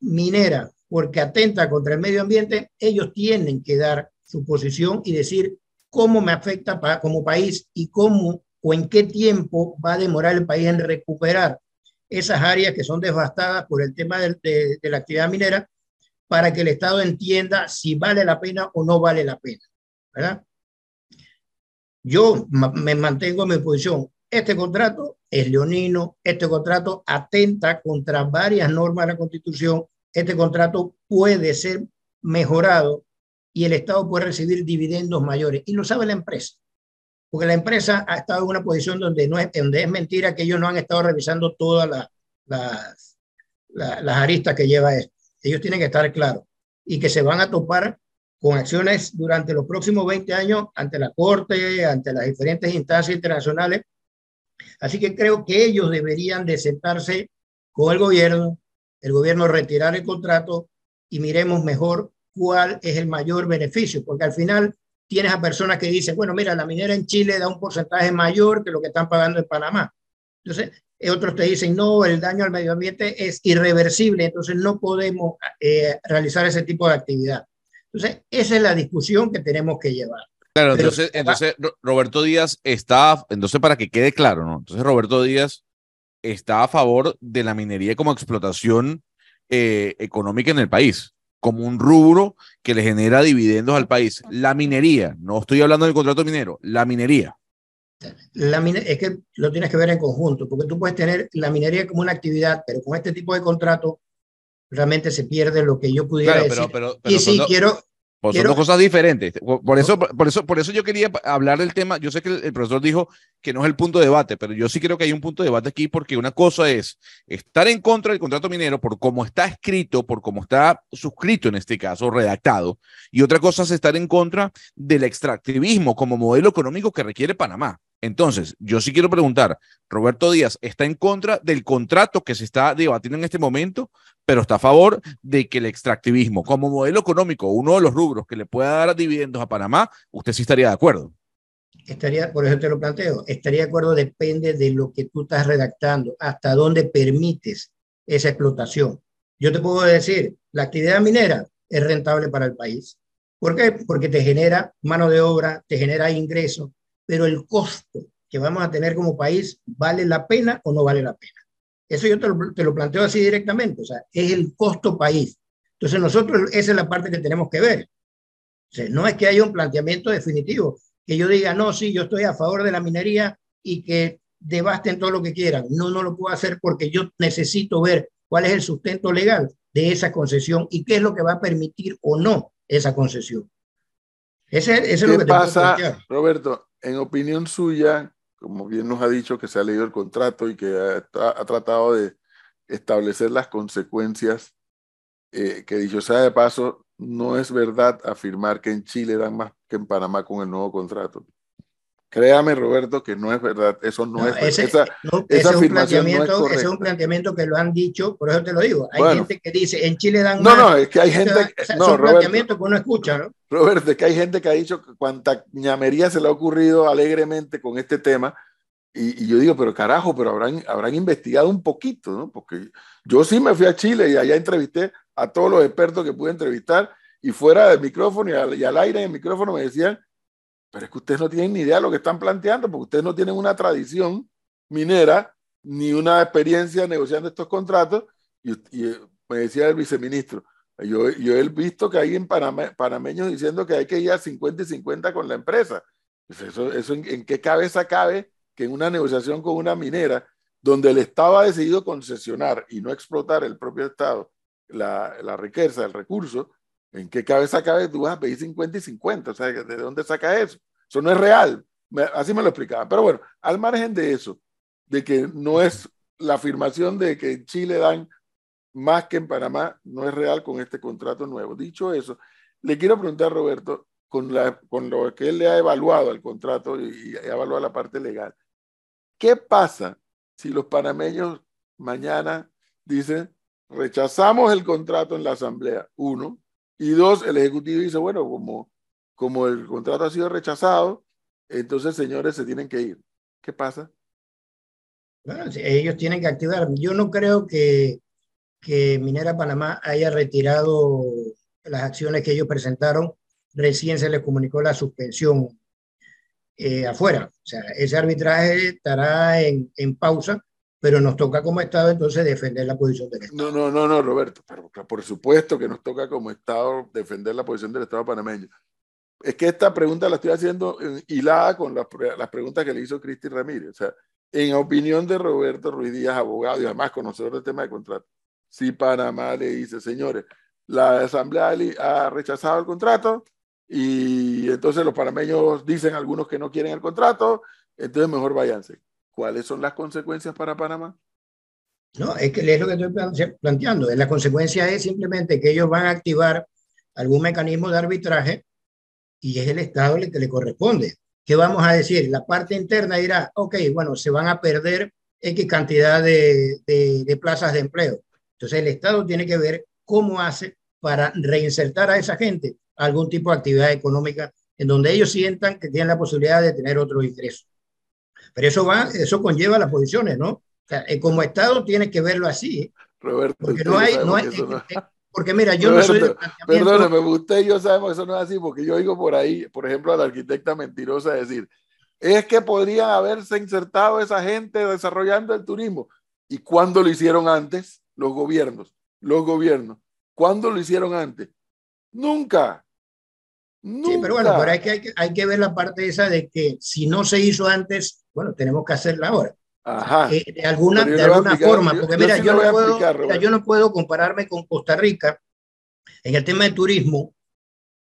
[0.00, 5.58] minera porque atenta contra el medio ambiente, ellos tienen que dar su posición y decir
[5.88, 10.44] cómo me afecta como país y cómo o en qué tiempo va a demorar el
[10.44, 11.60] país en recuperar
[12.08, 15.68] esas áreas que son devastadas por el tema de, la actividad minera
[16.28, 19.62] para que el Estado entienda si vale la pena o no vale la pena.
[20.14, 20.44] ¿verdad?
[22.02, 24.08] Yo me mantengo en mi posición.
[24.30, 30.96] Este contrato es leonino, este contrato atenta contra varias normas de la Constitución, este contrato
[31.06, 31.84] puede ser
[32.22, 33.04] mejorado
[33.52, 35.62] y el Estado puede recibir dividendos mayores.
[35.66, 36.56] Y lo sabe la empresa
[37.36, 39.50] porque la empresa ha estado en una posición donde, no es,
[39.90, 42.08] mentira que ellos no han estado revisando todas
[42.46, 43.18] las,
[43.74, 45.12] las aristas que lleva esto.
[45.42, 46.44] Ellos tienen que estar claros
[46.86, 47.98] y que se van a topar
[48.40, 53.82] con acciones durante los próximos 20 años ante la Corte, ante las diferentes instancias internacionales.
[54.80, 57.28] Así que creo que ellos deberían de sentarse
[57.70, 58.58] con el gobierno,
[59.02, 60.70] el gobierno retirar el contrato
[61.10, 64.74] y miremos mejor cuál es el mayor beneficio, porque al final
[65.08, 68.64] tienes a personas que dicen, bueno, mira, la minera en Chile da un porcentaje mayor
[68.64, 69.92] que lo que están pagando en Panamá.
[70.44, 74.78] Entonces, eh, otros te dicen, no, el daño al medio ambiente es irreversible, entonces no
[74.80, 77.44] podemos eh, realizar ese tipo de actividad.
[77.92, 80.20] Entonces, esa es la discusión que tenemos que llevar.
[80.54, 84.58] Claro, entonces, entonces Roberto Díaz está, entonces para que quede claro, ¿no?
[84.58, 85.64] Entonces Roberto Díaz
[86.22, 89.02] está a favor de la minería como explotación
[89.50, 94.22] eh, económica en el país como un rubro que le genera dividendos al país.
[94.30, 97.36] La minería, no estoy hablando del contrato minero, la minería.
[98.32, 101.86] La es que lo tienes que ver en conjunto, porque tú puedes tener la minería
[101.86, 104.00] como una actividad, pero con este tipo de contrato
[104.70, 106.68] realmente se pierde lo que yo pudiera decir.
[107.04, 107.82] y sí, quiero,
[108.20, 109.34] pues son dos cosas diferentes.
[109.64, 111.98] Por eso, por, eso, por eso yo quería hablar del tema.
[111.98, 113.08] Yo sé que el, profesor dijo
[113.42, 115.42] que no es el punto de debate, pero yo sí creo que hay un punto
[115.42, 119.24] de debate aquí porque una cosa es estar en contra del contrato minero por cómo
[119.24, 122.78] está escrito, por cómo está suscrito en este caso, redactado,
[123.10, 127.78] y otra cosa es estar en contra del extractivismo como modelo económico que requiere Panamá.
[128.02, 132.74] Entonces, yo sí quiero preguntar, Roberto Díaz está en contra del contrato que se está
[132.74, 133.90] debatiendo en este momento,
[134.24, 138.26] pero está a favor de que el extractivismo como modelo económico, uno de los rubros
[138.26, 141.12] que le pueda dar dividendos a Panamá, usted sí estaría de acuerdo.
[141.86, 145.46] Estaría, por eso te lo planteo, estaría de acuerdo, depende de lo que tú estás
[145.46, 147.72] redactando, hasta dónde permites
[148.06, 149.00] esa explotación.
[149.38, 152.98] Yo te puedo decir, la actividad minera es rentable para el país.
[153.38, 153.72] ¿Por qué?
[153.86, 156.70] Porque te genera mano de obra, te genera ingresos,
[157.06, 161.02] pero el costo que vamos a tener como país, ¿vale la pena o no vale
[161.02, 161.32] la pena?
[161.88, 165.38] Eso yo te lo, planteo así directamente, o sea, es el costo país.
[165.74, 167.88] Entonces nosotros, esa es la parte que tenemos que ver.
[168.90, 172.34] No es que haya un planteamiento definitivo, que yo diga, no, sí, yo estoy a
[172.34, 175.66] favor de la minería y que devasten todo lo que quieran.
[175.70, 179.92] No, no lo puedo hacer porque yo necesito ver cuál es el sustento legal de
[179.92, 183.48] esa concesión y qué es lo que va a permitir o no esa concesión.
[184.48, 185.76] Ese, es lo que pasa,
[186.08, 186.68] Roberto?
[186.80, 190.56] En opinión suya, como bien nos ha dicho que se ha leído el contrato y
[190.56, 192.16] que ha, tratado de
[192.68, 194.54] establecer las consecuencias,
[195.32, 199.52] eh, que dicho sea de paso, no es verdad afirmar que en Chile dan más
[199.68, 201.26] que en Panamá con el nuevo contrato.
[202.16, 203.76] Créame, Roberto, que no es verdad.
[203.82, 204.86] Eso no, es ese, esa,
[205.28, 208.54] esa es un planteamiento, es, es un planteamiento que lo han dicho, por eso te
[208.54, 208.88] lo digo.
[208.90, 211.34] Hay gente que dice, en Chile dan No, no, es que hay gente.
[211.76, 213.32] no, es un planteamiento que uno escucha, ¿no?
[213.50, 217.60] Roberto, es que hay gente que ha dicho cuánta ñamería se le ha ocurrido alegremente
[217.60, 218.34] con este tema.
[218.94, 222.32] Y, y, yo digo, pero carajo, pero habrán, habrán investigado un poquito, ¿no?
[222.32, 222.70] Porque
[223.04, 226.30] yo sí me fui a Chile y allá entrevisté a todos los expertos que pude
[226.30, 230.00] entrevistar y fuera del micrófono y al, y al aire en el micrófono me decían
[230.76, 233.04] pero es que ustedes no tienen ni idea de lo que están planteando, porque ustedes
[233.04, 234.28] no tienen una tradición
[234.68, 238.04] minera ni una experiencia negociando estos contratos.
[238.42, 238.52] Y,
[239.26, 240.44] me decía el viceministro,
[240.76, 244.18] yo, yo he visto que hay en Panamá, panameños diciendo que hay que ir a
[244.18, 245.82] 50 y 50 con la empresa.
[246.26, 250.28] Pues eso, eso en, qué cabeza cabe que en una negociación con una minera,
[250.60, 254.30] donde el Estado ha decidido concesionar y no explotar el propio Estado
[254.68, 256.50] la, la riqueza, el recurso,
[256.96, 259.30] ¿En qué cabeza cabe tú vas a pedir 50 y 50?
[259.30, 260.58] O sea, ¿de dónde saca eso?
[260.88, 261.64] Eso no es real.
[262.14, 262.88] así me lo explicaba.
[262.88, 264.40] Pero bueno, al margen de eso,
[264.86, 268.08] de que no es la afirmación de que en Chile dan
[268.72, 271.54] más que en Panamá, no es real con este contrato nuevo.
[271.54, 272.18] Dicho eso,
[272.62, 276.22] le quiero preguntar a Roberto, con, la, con lo que él le ha evaluado el
[276.22, 278.34] contrato y, y ha evaluado la parte legal,
[279.18, 279.98] ¿qué pasa
[280.36, 281.40] si los panameños
[281.78, 282.50] mañana
[282.84, 283.34] dicen,
[283.68, 286.38] rechazamos el contrato en la asamblea, uno,
[286.78, 288.70] y dos, el Ejecutivo dice, bueno, como,
[289.16, 291.04] como el contrato ha sido rechazado,
[291.48, 293.00] entonces, señores, se tienen que ir.
[293.40, 293.90] ¿Qué pasa?
[295.24, 296.68] Bueno, ellos tienen que activar.
[296.74, 298.00] Yo no creo que,
[298.60, 301.02] que Minera Panamá haya retirado
[301.64, 303.14] las acciones que ellos presentaron.
[303.54, 305.58] Recién se les comunicó la suspensión
[306.56, 307.28] eh, afuera.
[307.32, 310.46] O sea, ese arbitraje estará en, en pausa
[310.86, 313.50] pero nos toca como Estado entonces defender la posición del Estado.
[313.50, 317.44] No, no, no, no, Roberto, pero por supuesto que nos toca como Estado defender la
[317.44, 318.48] posición del Estado panameño.
[319.22, 321.86] Es que esta pregunta la estoy haciendo hilada con las,
[322.18, 323.70] las preguntas que le hizo Cristi Ramírez.
[323.70, 323.94] O sea,
[324.32, 328.06] en opinión de Roberto Ruiz Díaz, abogado y además conocedor del tema de contrato,
[328.48, 330.24] si Panamá le dice, señores,
[330.66, 333.24] la Asamblea ha rechazado el contrato
[333.68, 337.42] y entonces los panameños dicen algunos que no quieren el contrato,
[337.76, 338.80] entonces mejor váyanse.
[339.10, 340.96] ¿Cuáles son las consecuencias para Panamá?
[341.98, 343.88] No, es que es lo que estoy planteando.
[343.94, 346.46] La consecuencia es simplemente que ellos van a activar
[346.94, 348.44] algún mecanismo de arbitraje
[349.20, 350.94] y es el Estado el que le corresponde.
[351.24, 352.08] ¿Qué vamos a decir?
[352.08, 357.16] La parte interna dirá, ok, bueno, se van a perder X cantidad de, de, de
[357.16, 358.00] plazas de empleo.
[358.32, 363.08] Entonces el Estado tiene que ver cómo hace para reinsertar a esa gente a algún
[363.08, 367.02] tipo de actividad económica en donde ellos sientan que tienen la posibilidad de tener otro
[367.02, 367.44] ingreso.
[368.34, 370.28] Pero eso va, eso conlleva las posiciones, ¿no?
[370.30, 372.72] O sea, eh, como Estado tienes que verlo así.
[373.00, 374.82] Roberto, porque no hay, no hay, eh,
[375.16, 376.14] porque mira, yo no soy
[376.46, 379.48] Perdóname, usted y yo sabemos que eso no es así, porque yo oigo por ahí,
[379.48, 381.48] por ejemplo, a la arquitecta mentirosa decir,
[381.98, 385.88] es que podrían haberse insertado esa gente desarrollando el turismo.
[386.28, 387.82] ¿Y cuándo lo hicieron antes?
[387.94, 389.78] Los gobiernos, los gobiernos.
[390.14, 391.30] ¿Cuándo lo hicieron antes?
[391.92, 392.62] Nunca.
[393.62, 396.86] Sí, pero bueno, pero hay que, hay, que, ver la parte esa de que si
[396.86, 399.34] no se hizo antes, bueno, tenemos que hacerla ahora.
[399.68, 400.08] Ajá.
[400.12, 404.28] Eh, de alguna, de alguna forma, porque mira, yo, no puedo, yo no puedo compararme
[404.28, 405.20] con Costa Rica
[406.04, 407.12] en el tema de turismo,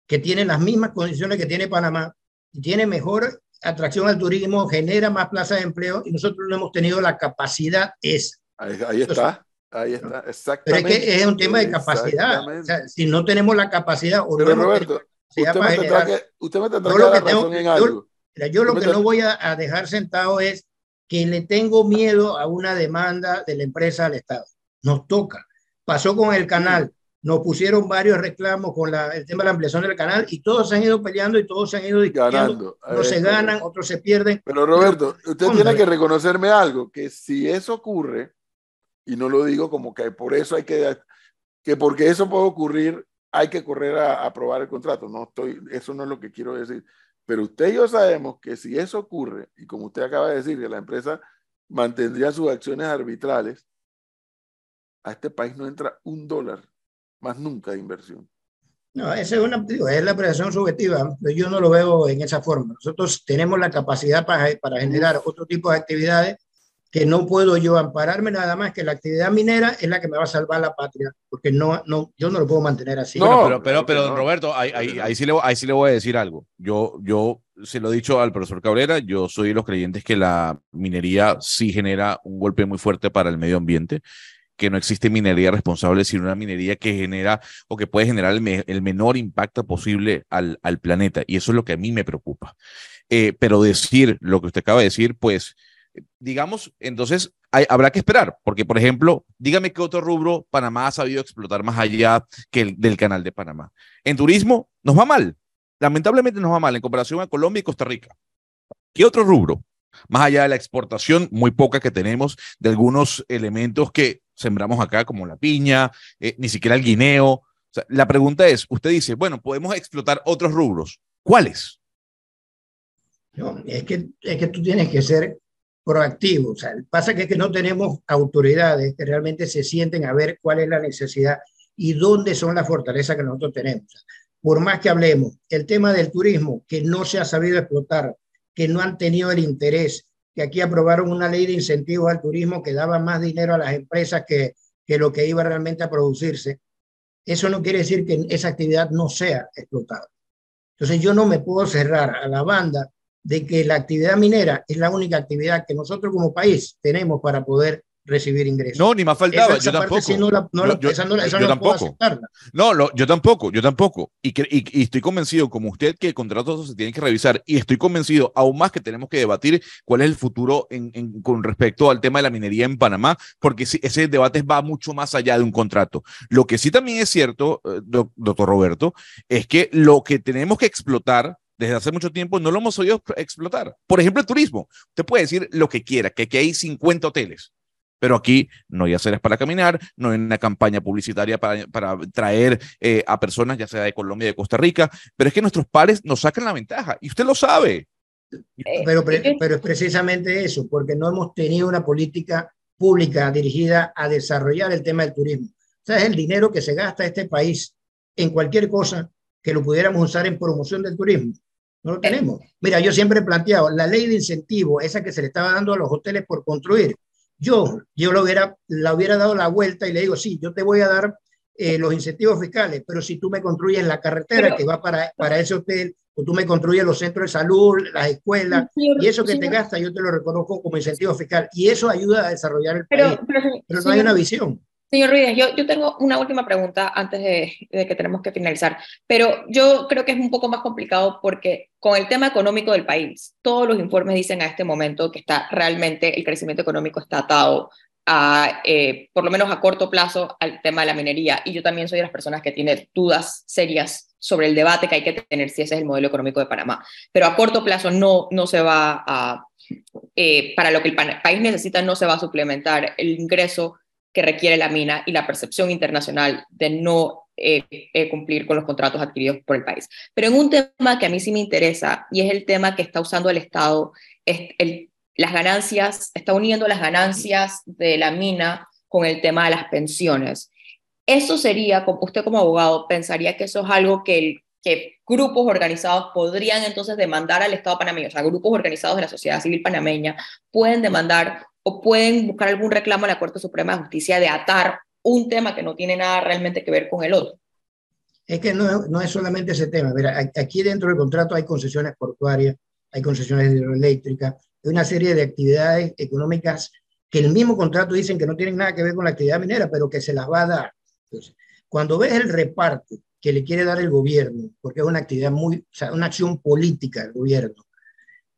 [0.08, 2.12] que tiene las mismas condiciones que tiene Panamá,
[2.52, 6.72] y tiene mejor atracción al turismo, genera más plazas de empleo, y nosotros no hemos
[6.72, 8.38] tenido la capacidad esa.
[8.58, 9.46] Ahí, está.
[9.70, 10.90] Ahí está, exactamente.
[10.90, 12.48] Pero es que es un tema de capacidad.
[12.48, 16.60] O sea, si no tenemos la capacidad o Pero Roberto, usted, me tendrá que, usted
[16.60, 18.08] me tendrá que dar razón en algo.
[18.52, 20.67] Yo, lo que no voy a, dejar sentado es
[21.08, 24.46] que le tengo miedo a una demanda de la empresa al Estado.
[24.84, 25.48] Nos toca.
[25.86, 26.92] Pasó con el canal.
[27.22, 30.70] Nos pusieron varios reclamos con la, el tema de la ampliación del canal y todos
[30.70, 32.78] se han ido peleando y todos se han ido ganando.
[32.88, 34.42] Unos se ganan, otros se pierden.
[34.46, 38.34] Pero Roberto, usted tiene que reconocerme algo, que si eso ocurre,
[39.06, 40.98] y no lo digo como que por eso hay que,
[41.64, 45.10] que porque eso puede ocurrir, hay que correr a aprobar el contrato.
[45.10, 46.86] No estoy, eso no es lo que quiero decir.
[47.28, 50.58] Pero usted y yo sabemos que si eso ocurre, y como usted acaba de decir,
[50.58, 51.20] que la empresa
[51.68, 53.68] mantendría sus acciones arbitrales,
[55.04, 56.64] a este país no entra un dólar
[57.20, 58.30] más nunca de inversión.
[58.94, 61.18] No, esa es, una, es la apreciación subjetiva.
[61.36, 62.74] Yo no lo veo en esa forma.
[62.74, 66.47] Nosotros tenemos la capacidad para, para generar otro tipo de actividades
[66.92, 70.18] que no puedo yo ampararme nada más que la actividad minera es la que me
[70.18, 73.20] va a salvar la patria, porque no, no, yo no lo puedo mantener así.
[73.20, 76.18] No, pero, pero, pero, Roberto, ahí, ahí, sí le, ahí sí le voy a decir
[76.18, 76.46] algo.
[76.58, 80.16] Yo, yo se lo he dicho al profesor Cabrera, yo soy de los creyentes que
[80.16, 84.02] la minería sí genera un golpe muy fuerte para el medio ambiente
[84.58, 88.82] que no existe minería responsable, sino una minería que genera o que puede generar el,
[88.82, 91.24] menor impacto posible al, al, planeta.
[91.28, 92.56] Y eso es lo que a mí me preocupa.
[93.10, 95.56] Eh, pero decir lo que usted acaba de decir, pues,
[96.20, 101.22] digamos, entonces habrá que esperar, porque, por ejemplo, dígame qué otro rubro Panamá ha sabido
[101.22, 103.72] explotar más allá que el del canal de Panamá.
[104.04, 105.36] En turismo nos va mal,
[105.80, 108.16] lamentablemente nos va mal en comparación a Colombia y Costa Rica.
[108.94, 109.64] ¿Qué otro rubro?
[110.10, 115.06] Más allá de la exportación, muy poca que tenemos de algunos elementos que sembramos acá,
[115.06, 117.44] como la piña, eh, ni siquiera el guineo.
[117.90, 121.00] la pregunta es, usted dice, bueno, podemos explotar otros rubros.
[121.24, 121.80] ¿Cuáles?
[123.66, 125.38] Es que, es que tú tienes que ser
[125.88, 126.52] proactivo.
[126.52, 130.38] O sea, pasa que es que no tenemos autoridades que realmente se sienten a ver
[130.42, 131.40] cuál es la necesidad
[131.78, 133.86] y dónde son las fortalezas que nosotros tenemos.
[134.40, 138.16] por más que hablemos, el tema del turismo, que no se ha sabido explotar,
[138.54, 142.62] que no han tenido el interés, que aquí aprobaron una ley de incentivos al turismo
[142.62, 144.54] que daba más dinero a las empresas que,
[144.86, 146.60] que lo que iba realmente a producirse.
[147.26, 150.08] Eso no quiere decir que esa actividad no sea explotada.
[150.78, 152.90] Entonces yo no me puedo cerrar a la banda
[153.28, 157.44] de que la actividad minera es la única actividad que nosotros como país tenemos para
[157.44, 158.80] poder recibir ingresos.
[158.80, 160.00] No, ni más faltaba, yo tampoco.
[160.80, 160.94] yo,
[161.46, 161.98] tampoco.
[162.54, 164.14] No, yo tampoco, yo tampoco.
[164.22, 167.44] Y, y, estoy convencido, como usted, que el contrato se tiene que revisar.
[167.46, 171.44] Y estoy convencido aún más que tenemos que debatir cuál es el futuro en, con
[171.44, 175.38] respecto al tema de la minería en Panamá, porque ese debate va mucho más allá
[175.38, 176.02] de un contrato.
[176.30, 177.82] Lo que sí también es cierto, eh,
[178.16, 178.94] doctor Roberto,
[179.28, 183.02] es que lo que tenemos que explotar desde hace mucho tiempo no lo hemos oído
[183.16, 183.76] explotar.
[183.88, 184.68] Por ejemplo, el turismo.
[184.90, 187.54] Usted puede decir lo que quiera, que aquí hay 50 hoteles.
[188.00, 192.60] Pero aquí no hay aceras para caminar, no hay una campaña publicitaria para, para traer
[192.80, 196.06] eh, a personas, ya sea de Colombia de Costa Rica, pero es que nuestros pares
[196.06, 197.88] nos sacan la ventaja y usted lo sabe.
[198.32, 204.08] Eh, pero, pero es precisamente eso, porque no hemos tenido una política pública dirigida a
[204.08, 205.48] desarrollar el tema del turismo.
[205.48, 207.74] O sea, es el dinero que se gasta este país
[208.16, 209.10] en cualquier cosa
[209.42, 211.34] que lo pudiéramos usar en promoción del turismo.
[211.88, 212.42] No lo tenemos.
[212.60, 215.74] Mira, yo siempre he planteado la ley de incentivo, esa que se le estaba dando
[215.74, 216.94] a los hoteles por construir,
[217.38, 220.64] yo, yo lo hubiera, la hubiera dado la vuelta y le digo, sí, yo te
[220.64, 221.18] voy a dar
[221.56, 225.40] eh, los incentivos fiscales, pero si tú me construyes la carretera que va para, para
[225.40, 229.38] ese hotel, o tú me construyes los centros de salud, las escuelas, y eso que
[229.38, 232.88] te gasta yo te lo reconozco como incentivo fiscal, y eso ayuda a desarrollar el
[232.88, 233.18] país,
[233.66, 234.60] pero no hay una visión.
[234.90, 239.44] Señor Ruiz, yo, tengo una última pregunta antes de, de, que tenemos que finalizar, pero
[239.50, 243.36] yo creo que es un poco más complicado porque con el tema económico del país,
[243.42, 247.70] todos los informes dicen a este momento que está realmente el crecimiento económico está atado
[248.08, 251.42] a, eh, por lo menos a corto plazo, al tema de la minería.
[251.44, 254.96] Y yo también soy de las personas que tiene dudas serias sobre el debate que
[254.96, 256.84] hay que tener si ese es el modelo económico de Panamá.
[257.12, 259.46] Pero a corto plazo no, no se va a,
[260.16, 263.78] eh, para lo que el país necesita, no se va a suplementar el ingreso
[264.14, 268.66] que requiere la mina y la percepción internacional de no eh, eh, cumplir con los
[268.66, 269.88] contratos adquiridos por el país.
[270.14, 272.82] Pero en un tema que a mí sí me interesa y es el tema que
[272.82, 273.92] está usando el Estado,
[274.26, 274.50] es
[275.16, 280.52] las ganancias, está uniendo las ganancias de la mina con el tema de las pensiones.
[281.06, 286.64] Eso sería, usted como abogado, pensaría que eso es algo que, que grupos organizados podrían
[286.64, 290.18] entonces demandar al Estado panameño, o sea, grupos organizados de la sociedad civil panameña
[290.52, 294.80] pueden demandar o pueden buscar algún reclamo en la Corte Suprema de Justicia de atar
[295.04, 297.38] un tema que no tiene nada realmente que ver con el otro.
[298.26, 299.92] Es que no, no es solamente ese tema.
[299.94, 302.56] Mira, aquí dentro del contrato hay concesiones portuarias,
[302.90, 306.72] hay concesiones hidroeléctricas, hay una serie de actividades económicas
[307.10, 309.70] que el mismo contrato dicen que no tienen nada que ver con la actividad minera,
[309.70, 310.74] pero que se las va a dar.
[311.12, 311.36] Entonces,
[311.68, 315.58] cuando ves el reparto que le quiere dar el gobierno, porque es una actividad muy,
[315.58, 317.67] o sea, una acción política del gobierno,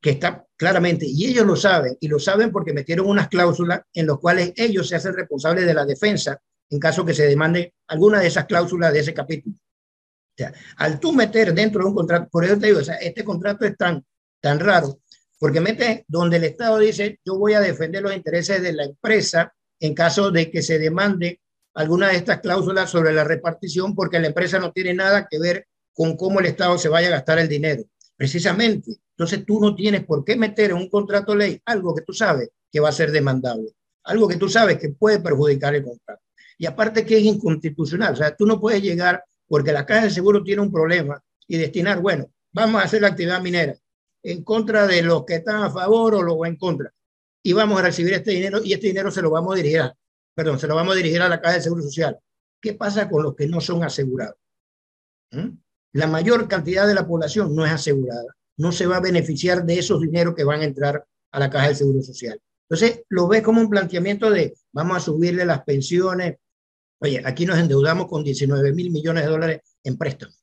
[0.01, 4.07] que está claramente, y ellos lo saben, y lo saben porque metieron unas cláusulas en
[4.07, 8.19] las cuales ellos se hacen responsables de la defensa en caso que se demande alguna
[8.19, 9.55] de esas cláusulas de ese capítulo.
[9.55, 12.95] O sea, al tú meter dentro de un contrato, por eso te digo, o sea,
[12.95, 14.05] este contrato es tan,
[14.39, 14.99] tan raro,
[15.39, 19.53] porque mete donde el Estado dice, yo voy a defender los intereses de la empresa
[19.79, 21.41] en caso de que se demande
[21.73, 25.67] alguna de estas cláusulas sobre la repartición, porque la empresa no tiene nada que ver
[25.93, 27.83] con cómo el Estado se vaya a gastar el dinero.
[28.19, 32.11] Precisamente, entonces tú no tienes por qué meter en un contrato ley algo que tú
[32.11, 33.69] sabes que va a ser demandable,
[34.03, 36.21] algo que tú sabes que puede perjudicar el contrato.
[36.57, 40.09] Y aparte que es inconstitucional, o sea, tú no puedes llegar porque la Caja de
[40.09, 43.73] Seguro tiene un problema y destinar, bueno, vamos a hacer la actividad minera
[44.21, 46.91] en contra de los que están a favor o los en contra.
[47.41, 49.95] Y vamos a recibir este dinero y este dinero se lo vamos a dirigir, a,
[50.35, 52.19] perdón, se lo vamos a dirigir a la Caja de Seguro Social.
[52.59, 54.35] ¿Qué pasa con los que no son asegurados?
[55.31, 55.51] ¿Mm?
[55.93, 59.79] La mayor cantidad de la población no es asegurada no se va a beneficiar de
[59.79, 62.39] esos dineros que van a entrar a la caja del Seguro Social.
[62.69, 66.35] Entonces, lo ve como un planteamiento de vamos a subirle las pensiones.
[66.99, 70.35] Oye, aquí nos endeudamos con 19 mil millones de dólares en préstamos.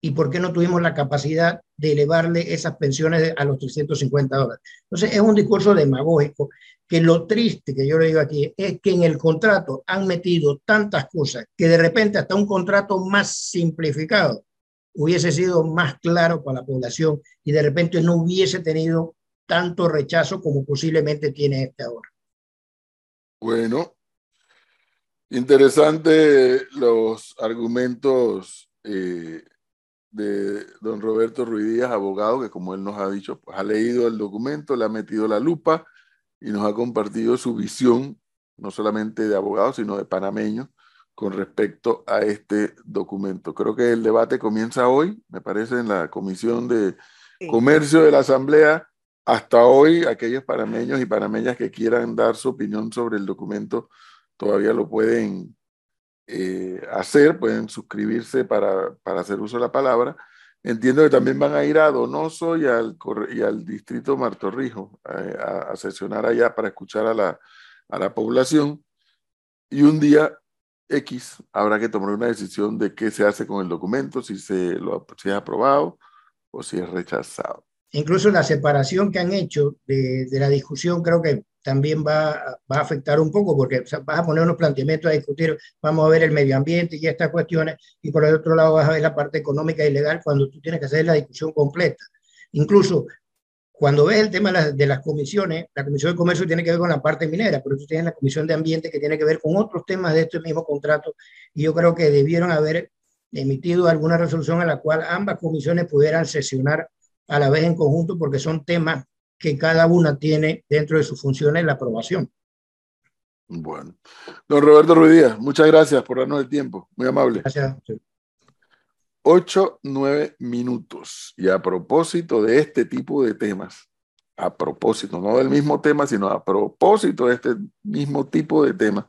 [0.00, 4.62] ¿Y por qué no tuvimos la capacidad de elevarle esas pensiones a los 350 dólares?
[4.84, 6.48] Entonces, es un discurso demagógico
[6.90, 10.60] que lo triste que yo le digo aquí es que en el contrato han metido
[10.64, 14.44] tantas cosas que de repente hasta un contrato más simplificado
[14.94, 19.14] hubiese sido más claro para la población y de repente no hubiese tenido
[19.46, 22.08] tanto rechazo como posiblemente tiene este ahora.
[23.40, 23.94] Bueno,
[25.28, 29.44] interesante los argumentos eh,
[30.10, 34.18] de don Roberto Ruidías, abogado, que como él nos ha dicho, pues ha leído el
[34.18, 35.86] documento, le ha metido la lupa
[36.40, 38.18] y nos ha compartido su visión,
[38.56, 40.70] no solamente de abogado, sino de panameño,
[41.14, 43.54] con respecto a este documento.
[43.54, 46.96] Creo que el debate comienza hoy, me parece, en la Comisión de
[47.50, 48.88] Comercio de la Asamblea.
[49.26, 53.90] Hasta hoy, aquellos panameños y panameñas que quieran dar su opinión sobre el documento
[54.36, 55.54] todavía lo pueden
[56.26, 60.16] eh, hacer, pueden suscribirse para, para hacer uso de la palabra
[60.62, 62.96] Entiendo que también van a ir a Donoso y al,
[63.32, 67.38] y al distrito Martorrijo eh, a, a, sesionar allá para escuchar a la,
[67.88, 68.84] a la población.
[69.70, 70.36] Y un día
[70.88, 74.74] X habrá que tomar una decisión de qué se hace con el documento, si, se
[74.74, 75.98] lo, si es aprobado
[76.50, 77.64] o si es rechazado.
[77.92, 82.76] Incluso la separación que han hecho de, de la discusión creo que también va, va,
[82.76, 86.22] a afectar un poco, porque vas a poner unos planteamientos a discutir, vamos a ver
[86.22, 89.14] el medio ambiente y estas cuestiones, y por el otro lado vas a ver la
[89.14, 92.04] parte económica y legal cuando tú tienes que hacer la discusión completa.
[92.52, 93.06] Incluso
[93.80, 96.90] cuando ves el tema de las, comisiones, la Comisión de Comercio tiene que ver con
[96.90, 99.56] la parte minera, pero tú tienes la Comisión de Ambiente que tiene que ver con
[99.56, 101.14] otros temas de este mismo contrato,
[101.54, 102.90] y yo creo que debieron haber
[103.32, 106.90] emitido alguna resolución en la cual ambas comisiones pudieran sesionar
[107.28, 109.04] a la vez en conjunto, porque son temas
[109.40, 112.30] que cada una tiene dentro de sus funciones la aprobación.
[113.48, 113.96] Bueno.
[114.46, 116.88] Don Roberto Ruidías, muchas gracias por darnos el tiempo.
[116.94, 117.40] Muy amable.
[117.40, 117.76] Gracias.
[119.22, 121.34] Ocho, nueve minutos.
[121.36, 123.90] Y a propósito de este tipo de temas,
[124.36, 129.06] a propósito, no del mismo tema, sino a propósito de este mismo tipo de temas,